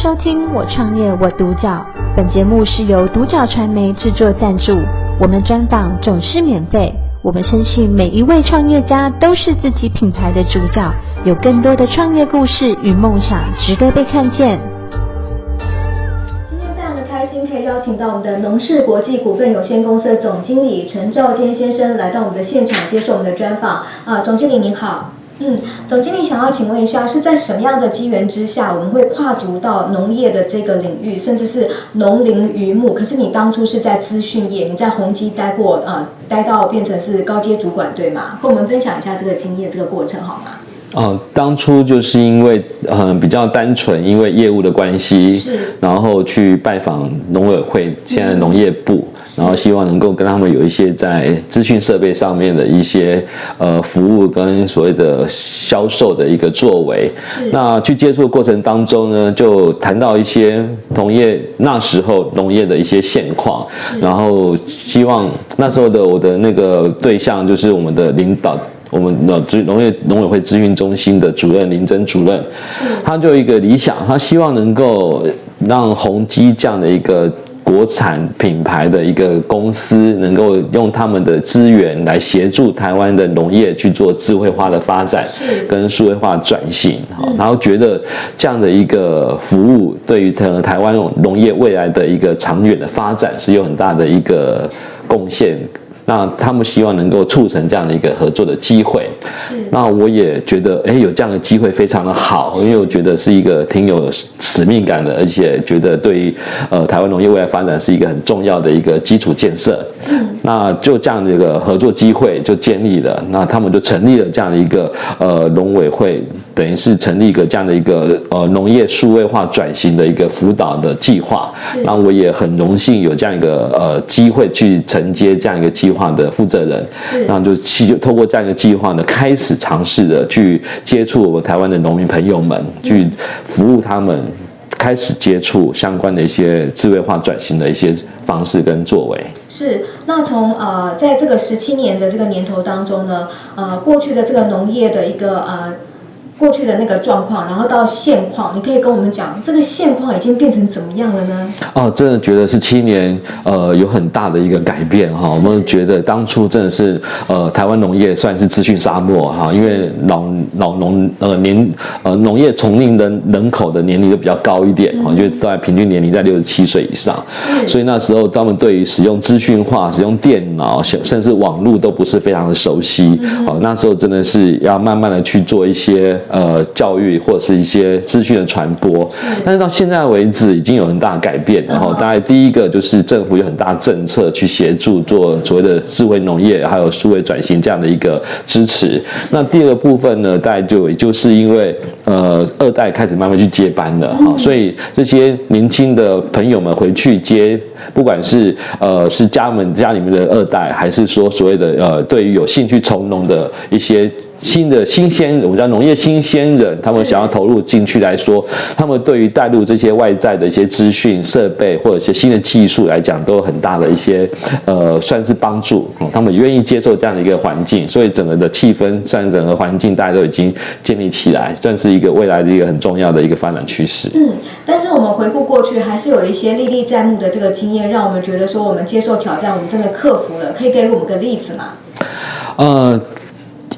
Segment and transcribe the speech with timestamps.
[0.00, 1.68] 收听《我创业我独角》，
[2.16, 4.78] 本节目是由独角传媒制作赞助，
[5.20, 6.94] 我们专访总是免费。
[7.20, 10.88] 我们深信每一位创业家都是自己品牌的主角，
[11.24, 14.60] 有更多的创业故事与梦想值得被看见。
[16.48, 23.82] 今天非常的开心，可以邀请到我们的农事国际股份有限公司的总经理陈兆坚先生来到我们的现场接受我们的专访。
[24.04, 25.10] 啊，总经理您好。
[25.40, 32.92] 嗯，总经理想要请问一下，是在什么样的机缘之下，我们会跨足到农业的这个领域，甚至是农林渔牧？
[32.92, 38.38] 可是你当初是在资讯业，你在宏基待过，呃，待到变成是高阶主管，对吗？
[38.42, 40.52] 跟我们分享一下这个经验，这个过程好吗？
[40.94, 53.24] 哦，当初就是因为嗯比较单纯，因为业务的关系，是，然后去拜访农委会，现在的农业部，嗯、然后希望能够跟他们有一些在资讯设备上面的一些
[53.56, 57.10] 呃服务跟所谓的销售的一个作为。
[57.52, 60.62] 那去接触的过程当中呢，就谈到一些
[60.94, 63.66] 农业那时候农业的一些现况，
[64.00, 68.58] 然后希望那时候的我的那个对象就是我们的领导。
[68.90, 72.42] 我们的农业农委会资讯中心的主任林真主任，
[73.04, 75.22] 他就有一个理想，他希望能够
[75.58, 77.30] 让宏基这样的一个
[77.68, 85.22] 国产品牌的一个公司，能够用他们的资源来协助台湾的农业去做智慧化的发展，
[85.68, 87.02] 跟数位化转型。
[87.14, 88.00] 好，然后觉得
[88.38, 94.70] 这样的一个服务，对于台台湾农业未来的一个长远的发展是有很大的一个
[95.06, 95.58] 贡献。
[96.08, 99.54] 那他们希望能够促成这样的一个合作的机会，是。
[99.70, 106.34] 那我也觉得，哎，有这样的机会非常的好，因为我觉得是一个挺有使命感的，而且觉得对于
[106.70, 109.86] 呃台湾农业未来发展是一个很重要的一个基础建设。
[110.10, 110.26] 嗯。
[110.40, 121.52] 那就这样的一个合作机会就建立了，那他们就成立了这样的一个呃农委会，等于是成立一个这样的一个呃农业数位化转型的一个辅导的计划。
[121.60, 121.82] 是。
[121.84, 125.97] 那我也很荣幸有这样一个呃机会去承接这样一个计划。
[125.98, 133.10] 化的负责人，是，那就去就透过这样一个计划呢，开始尝试的去接触我们台湾的农民朋友们，去
[133.44, 134.18] 服务他们，
[134.70, 137.92] 开始接触相关的一些智慧化转型的一些
[138.24, 139.26] 方式跟作为。
[139.48, 145.74] 是，那从呃在这个十七年的这个年头当中呢，呃过去的这个农业的一个呃。
[146.38, 151.52] 过去的那个状况，然后到现况，你可以跟我们讲这个现况已经变成怎么样了呢？
[151.74, 155.28] 哦，真的觉得是七年，呃，有很大的一个改变哈。
[155.34, 160.24] 我们觉得当初真的是，呃，台湾农业算是资讯沙漠哈，因为老
[160.56, 161.68] 老农呃年
[162.04, 167.16] 呃农业从业的人口的年龄都比较高一点，我觉得在平均年龄在六十七岁以上，
[167.66, 176.16] 所以那时候他们对于使用资讯化、使用电脑、甚至网络都不是非常的熟悉，哦，那时候真的是要慢慢的去做一些。
[176.28, 179.08] 呃，教育或者是一些资讯的传播，
[179.44, 181.64] 但是到现在为止已经有很大的改变。
[181.66, 189.02] 然后，大概第一个就是政府有很大政策去协助做所谓的智慧农业，还有数位转型这样的一个支持。
[189.32, 191.74] 那第二个部分呢，大概就也就是因为
[192.04, 197.58] 呃二代开始慢慢去接班了哈，所以这些年轻的朋友们回去接，
[197.94, 204.10] 不管是呃是家门家里面的二代，还是说所谓的呃对于有兴趣从农的一些。
[204.40, 208.44] 新的新鲜，我们叫农业新鲜人，他们想要投入进去来说，
[208.76, 214.28] 他们对于带入这些外在的一些资讯设备或者一些新的技术来讲，都有很大的一些
[214.64, 215.90] 呃，算是帮助。
[216.12, 224.08] 他们愿意接受这样的一个环境，所以整个的气氛，算整个环境，大家都已经建立起来，算是一个未来的一个很重要的一个发展趋势。
[224.14, 224.34] 嗯，
[224.64, 230.52] 但是我们回顾过去，还是有一些历历在目的这个经验，让我们觉得说我们接受挑战，我们真的克服了。
[230.56, 231.74] 可以给我们个例子吗？
[232.56, 233.00] 呃。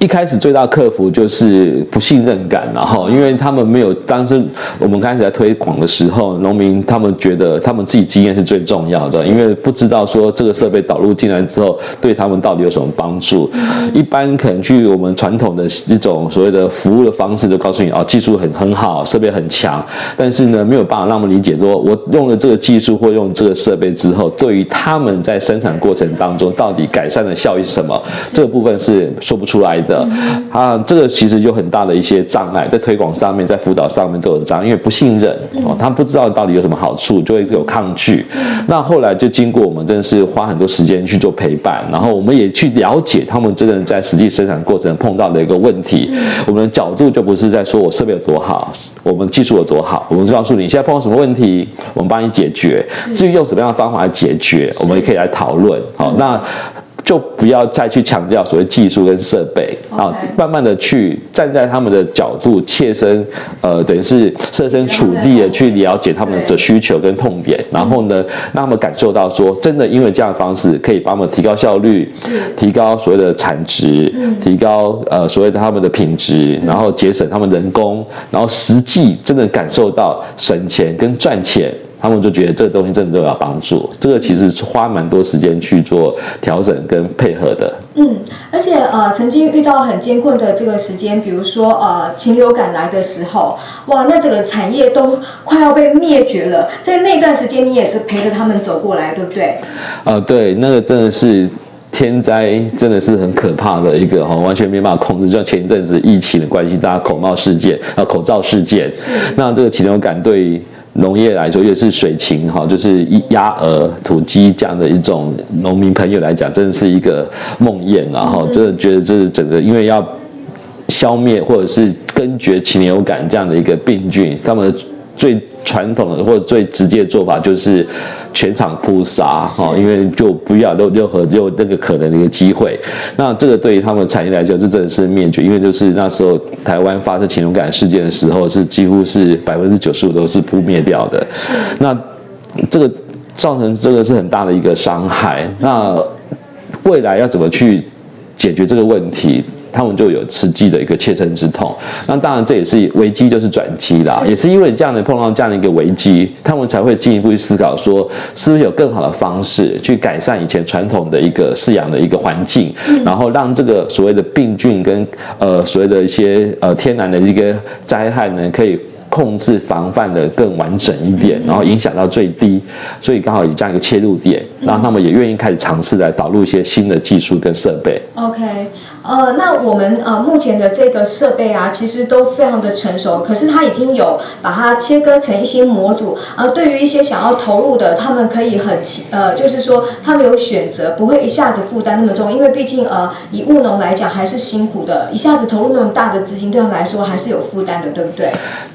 [0.00, 4.42] 一开始最大克服就是不信任感，然后因为他们没有，当时
[4.78, 13.50] 我们开始在推广的时候，农民他们觉得他们自己经验是最重要的，因为不知道说这个设备导入进来之后对他们到底有什么帮助。
[13.92, 19.84] 一般可能去我们传统的一种所谓的服务的方式，就告诉你哦，技术很很好，设备很强，
[20.16, 28.02] 但是呢没有办法让他们理解说，我用了这个技术或用这个设备之后，对于他们在生产过程当中到底改善的效益是什么，
[28.32, 29.89] 这个部分是说不出来的。
[29.90, 30.08] 的
[30.52, 38.24] 啊，这个其实有很大的一些障碍，在推广上面，在辅导上面都有障碍，因为不信任哦，他不知道到底有什么好处，就会有抗拒。
[38.68, 46.10] 那后来就经过我们真的是花很多时间去做陪伴，然后我们也去了解他们真的在实际生产过程碰到的一个问题。
[46.46, 48.72] 我们的角度就不是在说我设备有多好，
[49.02, 52.86] 我们技术有多好，我们就告诉你现在碰到什么问题，我们帮你解决。
[53.16, 55.80] 至于用什么样的方法来解决，我们也可以来讨论。
[55.96, 56.40] 好，那。
[57.04, 59.76] 就不要再去强调所谓技术跟设备。
[59.90, 63.26] 啊.慢慢的去站在他们的角度，切身，
[63.60, 72.28] 呃，等于是设身处地的去了解他们的需求跟痛点，然后呢，让他们感受到说，真的因为这样的方式可以帮我们提高效率，是。
[72.56, 81.72] 提高所谓的产值，嗯、提高呃所谓的他们的品质，然后节省他们人工，然后实际真的感受到省钱跟赚钱。
[82.00, 87.74] 他们就觉得这个东西真的都有帮助，这个其实是花蛮多时间去做调整跟配合的。
[87.94, 88.16] 嗯，
[88.50, 96.68] 而且呃，曾经遇到很艰困的这个时间，比如说呃，禽流感来的时候，哇，那整个产业都快要被灭绝了。
[96.82, 99.58] 在那段时间，你也是陪着他们走过来，对不对？
[100.04, 101.50] 呃，对，那个真的是
[101.92, 105.26] 天灾，真的是很可怕的一个哈，完全没办法控制。
[105.26, 108.90] 就像前一阵子疫情的关系，大家口罩事件啊，口罩事件，
[109.36, 110.62] 那这个禽流感对。
[111.00, 120.06] 农业来说，也是水禽哈，就是鸭鹅土鸡这样的一种农民朋友来讲，真的是一个梦魇，然后真的觉得这是整个，因为要
[120.88, 124.72] 消灭或者是根绝禽流感这样的一个病菌，他们
[125.16, 125.40] 最。
[125.64, 127.86] 传统的或者最直接的做法就是
[128.32, 132.78] 全场扑杀哈，因为就不要有任何有那个可能的一个机会。
[133.16, 141.26] 那这个对于他们产业来讲，这真的是灭绝，因为就是那时候台湾发生禽流感事件的时候，是几乎是百分之九十五都是扑灭掉的。
[141.78, 141.96] 那
[142.68, 142.90] 这个
[143.34, 145.48] 造成这个是很大的一个伤害。
[145.58, 146.02] 那
[146.84, 147.84] 未来要怎么去
[148.34, 149.44] 解决这个问题？
[149.72, 151.74] 他们就有实际的一个切身之痛，
[152.06, 162.74] 那当然这也是危机就是转机啦，也是因为这样的碰到这样的一个危机，他们才会进一步去思考说，是不是有更好的方式去改善以前传统的一个饲养的一个环境，
[163.04, 165.06] 然后让这个所谓的病菌跟
[165.38, 168.78] 呃所谓的一些呃天然的一个灾害呢可以。
[169.10, 172.62] 控制防范的更完整一点，然后影响到最低，
[173.00, 178.00] 所以刚好以这样一个切入点，让他们也愿意开始尝试来导入一些新的技术跟设备。
[178.14, 178.40] OK，
[179.10, 188.78] 呃，那我们呃目前的这个设备啊，其实都非常的成熟，可是它已经有把它切割成一些模组，呃，对于一些想要投入的，他们可以很
[189.10, 198.30] 呃，就是说他们有选择，不会一下子负担那么重，因为毕竟呃以务农来讲还是辛苦的，一下子投入那么大的资金，对他们来说还是有负担的，对不对？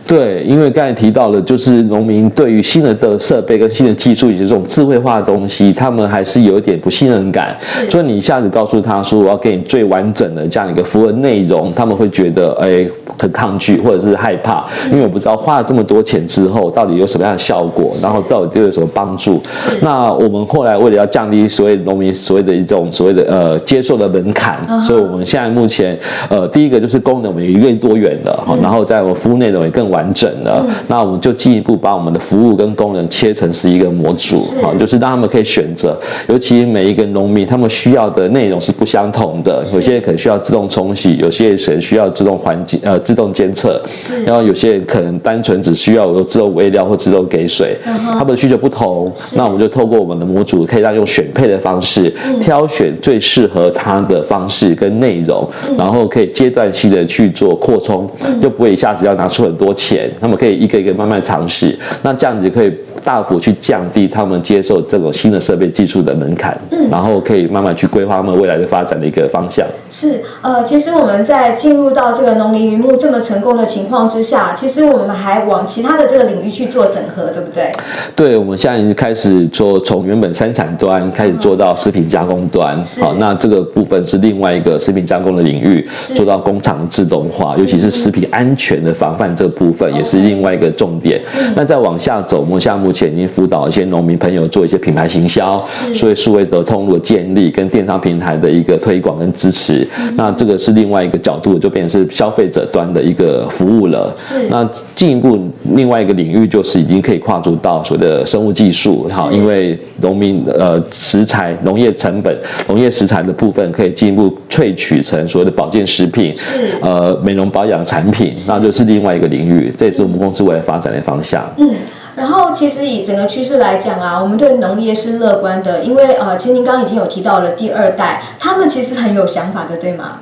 [0.05, 7.57] 对，因为刚才提到了，就是农民对于新的的设备跟新的技术以及这种智慧化的东西，他们还是有一点不信任感。
[7.89, 12.87] 所以你一下子告诉他说我要给你最完整的这样一个服务内容，他们会觉得哎
[13.17, 19.41] 很抗拒或者是害怕，因为我不知道花了这么多钱之后到底有什么样的效果，然后到底又有什么帮助。
[19.81, 25.97] 那我们后来为了要降低所谓农民所谓的一种所谓的呃接受的门槛，所以我们现在目前
[26.29, 35.97] 呃第一个就是功能我们越多元的，然后在我们服务内容也更完整了，嗯、那我们就进一步把我们的服务跟功能切成是一个模组，好是，就是让他们可以选择。
[36.27, 43.81] 尤其每一个农民，他们需要的内容是不相同的，有些人可能需要自动冲洗，有些人需要自动环境呃自动监测，
[44.23, 60.11] 然后有些人可能单纯只需要有自动喂料或自动给水，嗯、他们的需求不同，那我们就透过我们的模组，可以让用选配的方式，嗯、挑选最适合它的方式跟内容，嗯、然后可以阶段性的去做扩充，嗯、又不会一下子要拿出很多钱。
[60.21, 62.71] 他们可以一个一个慢慢尝试，那这样子可以
[63.05, 69.65] 大幅去降低他们接受这种新的设备技术的门槛，嗯，然后可以慢慢去规划他们未来的发展的一个方向。
[69.89, 77.71] 是，呃，其实我们在进入到这个农林渔牧这么成功的情况之下，其实我们还往其他的这个领域去做整合，对不对？
[78.15, 89.85] 对，我们现在已经开始做从原本生产端开始做到食品加工端，嗯、好，那这个部分是另外一个食品加工的领域，做到工厂自动化，尤其是食品安全的防范这部分。
[89.95, 91.21] 也是另外一个重点。
[91.37, 99.85] 嗯、那再往下走，我们现在目前已经辅导一些农民朋友做一些品牌行销，所以数位的通路的建立跟电商平台的一个推广跟支持。
[99.99, 104.13] 嗯、那这个是另外一个角度，就变成是消费者端的一个服务了。
[104.15, 104.47] 是。
[104.49, 104.63] 那
[104.95, 105.37] 进一步
[105.73, 112.35] 另外一个领域就是已经可以跨足到所谓的生物技术，好，因为农民呃食材农业成本
[112.69, 116.77] 农业食材的部分可以进一步萃取成所谓的保健食品，是。
[116.81, 119.73] 呃，美容保养产品，那就是另外一个领域。
[119.77, 121.43] 这也是我们公司未来发展的方向。
[121.57, 121.69] 嗯。
[122.15, 130.19] 然后其实以整个趋势来讲啊，我们对农业是乐观的，因为呃，其实您刚刚已经有提到了第二代，他们其实很有想法的，对吗？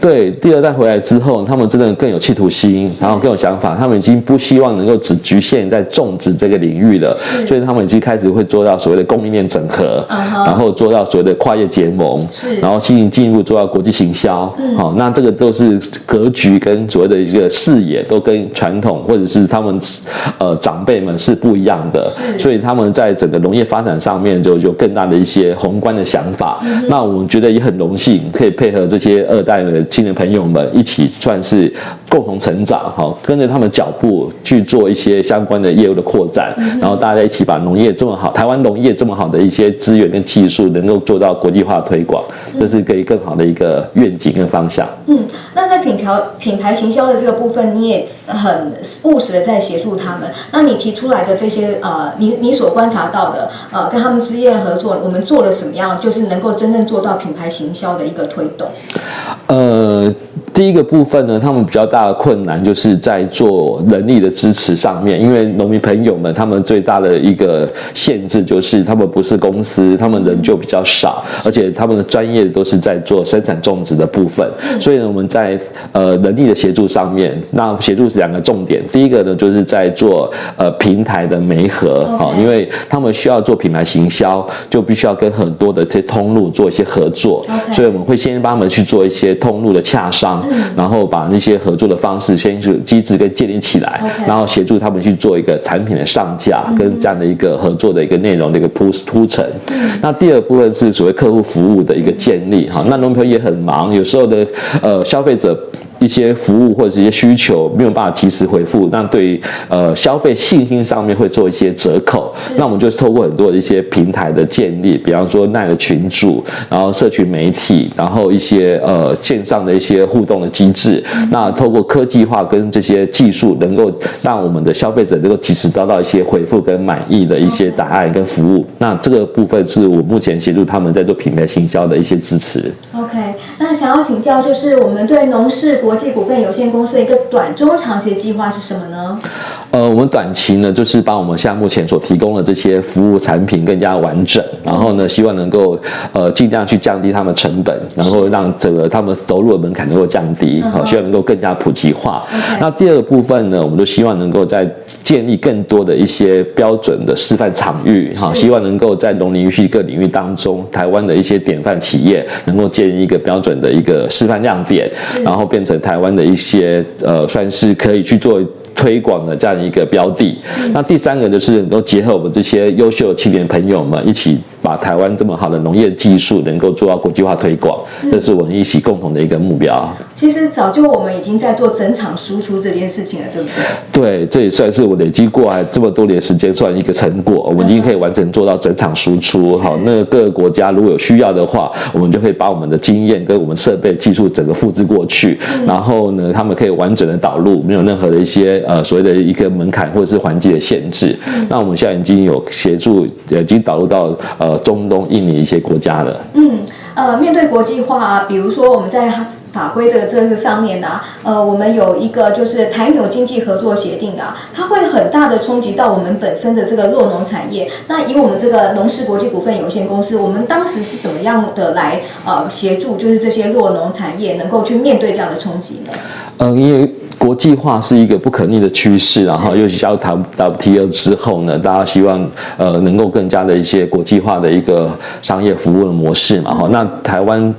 [0.00, 19.78] 对，第二代回来之后，他们真的更有企图心，是然后更有想法，他们已经不希望能够只局限在种植这个领域了，所以他们已经开始会做到所谓的供应链整合，uh huh、然后做到所谓的跨业结盟，是然后进行进一步做到国际行销，好、嗯哦，那这个都是格局跟所谓的一个视野都跟传统或者是他们
[20.38, 21.35] 呃长辈们是。
[21.36, 22.02] 不一样的，
[22.38, 26.60] 所以他们在整个农业发展上面就有更大的一些宏观的想法。
[26.64, 31.72] 嗯、那我们觉得也很荣幸，可以配合这些二代的青年朋友们一起算是
[32.08, 42.24] 共同成长，哈，跟着他们脚步去做一些相关的业务的扩展，嗯、然后大家一起把农业这么好，台湾农业这么好的一些资源跟技术，能够做到国际化推广，
[42.58, 44.88] 这是可以更好的一个愿景跟方向。
[45.06, 48.72] 嗯，那在品条品牌行销的这个部分，你也很
[49.04, 50.30] 务实的在协助他们。
[50.52, 58.68] 那你提出来的这些呃，你你所观察到的呃，跟他们之间合作，我们做了什么样，就是能够真正做到品牌行销的一个推动？
[59.48, 60.14] 呃。
[60.54, 74.50] 第一个部分呢，他们比较大的困难就是在做人力的支持上面，因为农民朋友们他们最大的一个限制就是他们不是公司，他们人就比较少，而且他们的专业都是在做生产种植的部分，
[74.80, 75.60] 所以呢，我们在
[75.92, 90.35] 呃人力的协助上面，那协助是两个重点，第一个呢就是在做呃平台的媒合，好，因为他们需要做品牌行销，就必须要跟很多的这些通路做一些合作，所以我们会先帮他们去做一些通路的洽商。
[90.76, 99.44] 然后把那些合作的方式先是机制跟建立起来.然后协助他们去做一个产品的上架，跟这样的一个合作的一个内容的一个铺铺陈。
[100.00, 104.46] 那第二部分是所谓客户服务的一个建立，哈，那农朋友也很忙，有时候的
[104.82, 105.56] 呃消费者。
[105.98, 112.34] 一些服务或者是一些需求没有办法及时回复，那对于呃消费信心上面会做一些折扣。
[112.56, 121.02] 那我们就是透过很多的一些平台的建立，比方说奈的群主，然后社群媒体，然后一些呃线上的一些互动的机制。
[121.30, 128.66] 那透过科技化跟这些技术，能够让我们的消费者能够及时得到一些回复跟满意的一些答案跟服务。
[128.78, 132.72] 那这个部分是我目前协助他们在做品牌行销的一些支持。
[132.94, 133.16] OK，
[133.58, 139.16] 那想要请教就是我们对农事国际股份有限公司的一个短中长期的计划是什么呢？
[139.70, 145.78] 呃，我们短期呢，就是把我们现在目前所提供的这些服务产品更加完整，然后呢，希望能够
[146.12, 152.24] 呃尽量去降低他们成本，然后让整个他们投入的门槛能够降低，好，希望能够更加普及化。
[152.60, 154.68] 那第二个部分呢，我们都希望能够在
[155.06, 164.90] 建立更多的一些标准的示范场域，哈，希望能够在农林渔畜各领域当中，台湾的一些典范企业能够建立一个标准的一个示范亮点，
[165.24, 168.42] 然后变成台湾的一些呃，算是可以去做
[168.74, 170.36] 推广的这样一个标的。
[170.72, 174.38] 那第三个就是能够结合我们这些优秀的青年朋友们一起。
[174.62, 177.78] 把台湾这么好的农业技术能够做到国际化推广，
[178.10, 179.88] 这是我们一起共同的一个目标。
[180.14, 183.56] 其实早就我们已经在做整场输出这件事情了，对不对？
[183.92, 187.44] 对，这也算是我累积过来这么多年时间算一个成果。
[187.48, 189.56] 我们已经可以完整做到整场输出。
[189.58, 195.38] 好，那各个国家如果有需要的话，我们就可以把我们的经验跟我们设备技术整个复制过去。
[195.66, 201.14] 然后呢，他们可以完整的导入，没有任何的一些呃所谓的一个门槛或者是环境的限制。
[201.48, 204.45] 那我们现在已经有协助，已经导入到呃。
[204.58, 206.58] 中东、印尼一些国家的，嗯，
[206.94, 209.10] 呃，面对国际化啊，比如说我们在
[209.52, 217.70] 法规的这个上面呢，呃，我们有一个就是台纽经济合作协定啊，它会很大的冲击到我们本身的这个弱农产业。
[217.88, 225.92] 那以我们这个农事国际股份有限公司，我们当时是怎么样的来呃协助，就是这些弱农产业能够去面对这样的冲击呢？
[226.38, 226.92] 嗯，因为。
[227.18, 237.54] 国际化是一个不可逆的趋势，然后尤其加入 WTO 之后呢，大家希望呃能够更加的一些国际化的一个商业服务的模式嘛，哈，那台湾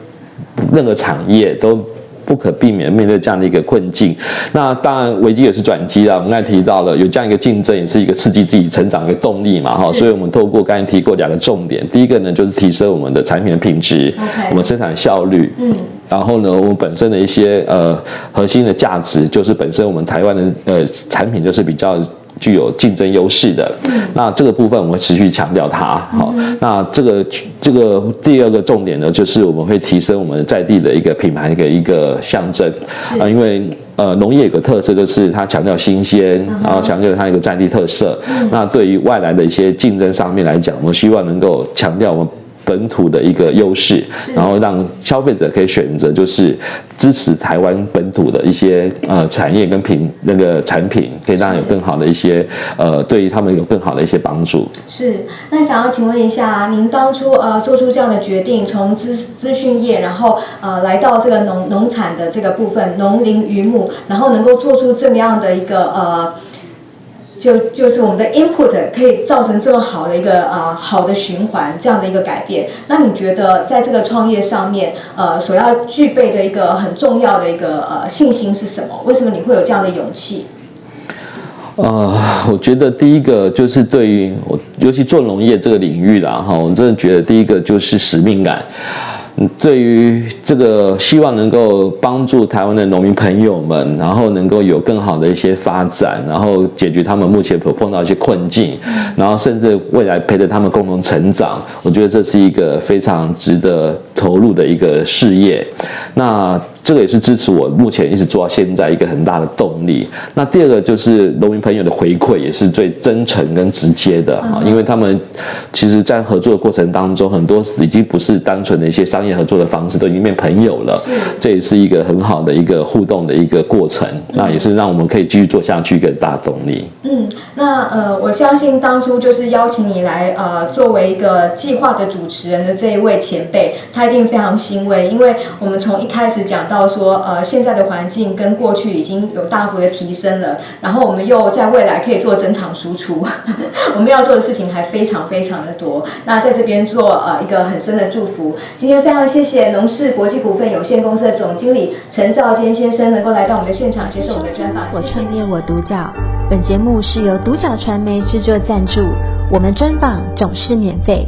[0.71, 1.77] 任何产业都
[2.23, 4.15] 不可避免面对这样的一个困境，
[4.53, 14.13] 那当然危机也是转机啊，我们刚才提到了有这样一个竞争，也是一个刺激自己成长的一个动力嘛，哈，所以我们透过刚才提过两个重点，第一个呢就是提升我们的产品的品质.
[14.49, 15.75] 我们生产效率，嗯。
[16.09, 21.99] 然后呢，我们本身的一些呃核心的价值，就是本身我们台湾的呃产品就是比较
[22.39, 23.69] 具有竞争优势的。
[24.13, 25.97] 那这个部分我们会持续强调它。
[26.17, 27.25] 好，那这个
[27.59, 32.71] 这个第二个重点呢，就是我们会提升我们在地的一个品牌的一个象征。
[33.19, 38.17] 啊，因为呃农业有个特色就是它强调新鲜，然后强调它一个在地特色。
[38.49, 42.27] 那对于外来的一些竞争上面来讲，我们希望能够强调我们。
[42.67, 44.03] 本土的一个优势，
[44.35, 46.53] 然后让消费者可以选择，就是
[46.97, 52.45] 支持台湾本土的一些呃产业跟品那个产品，可以让有更好的一些
[52.75, 54.67] 呃对于他们有更好的一些帮助。
[54.89, 55.15] 是，
[55.49, 66.33] 那想要请问一下，您当初呃做出这样的决定，从资资讯业，然后呃来到这个农农产的这个部分，农林渔牧，然后能够做出这么样的一个呃。
[67.39, 79.01] 就就是我们的 input 可以造成这么好的一个啊、好的循环这样的一个改变，那你觉得在这个创业上面呃所要具备的一个很重要的一个呃信心是什么？
[79.05, 80.45] 为什么你会有这样的勇气？
[81.75, 82.17] 呃，
[82.51, 88.63] 我觉得第一个就是对于我，尤其做农业这个领域啦，哈，我真的觉得第一个就是使命感。
[89.59, 98.77] 对于这个希望能够帮助台湾的农民朋友们，然后能够有更好的一些发展，然后解决他们目前所碰到一些困境，
[99.15, 105.65] 然后甚至未来陪着他们共同成长，我觉得这是一个非常值得投入的一个事业。
[106.15, 110.07] 那这个也是支持我目前一直做到现在一个很大的动力。
[110.33, 115.19] 那第二个就是农民朋友的回馈也是最真诚跟直接的啊，因为他们
[115.73, 120.93] 其实在合作的过程当中，很多已经不是单纯的一些商业合作的方式，都已经变朋友了。
[120.93, 124.07] 是，这也是一个很好的一个互动的一个过程。
[124.33, 126.85] 那也是让我们可以继续做下去一个大动力。
[127.03, 136.76] 嗯，那呃，我相信当初就是邀请你来呃，作为一个计划的主持人的这一位前辈，他一定非常欣慰，因为我们从一开始讲到。
[136.77, 143.25] 到说呃，现在的环境跟过去已经有大幅的提升了，然后我们又在未来可以做整场输出，
[143.95, 146.05] 我们要做的事情还非常非常的多。
[146.25, 148.55] 那在这边做呃一个很深的祝福。
[148.77, 154.85] 今天非常谢谢农事国际股份有限公司的总经理陈兆坚先生能够来到我们的现场接受我们的专访。
[154.93, 155.95] 我创业我独角，
[156.49, 159.01] 本节目是由独角传媒制作赞助，
[159.51, 161.27] 我们专访总是免费。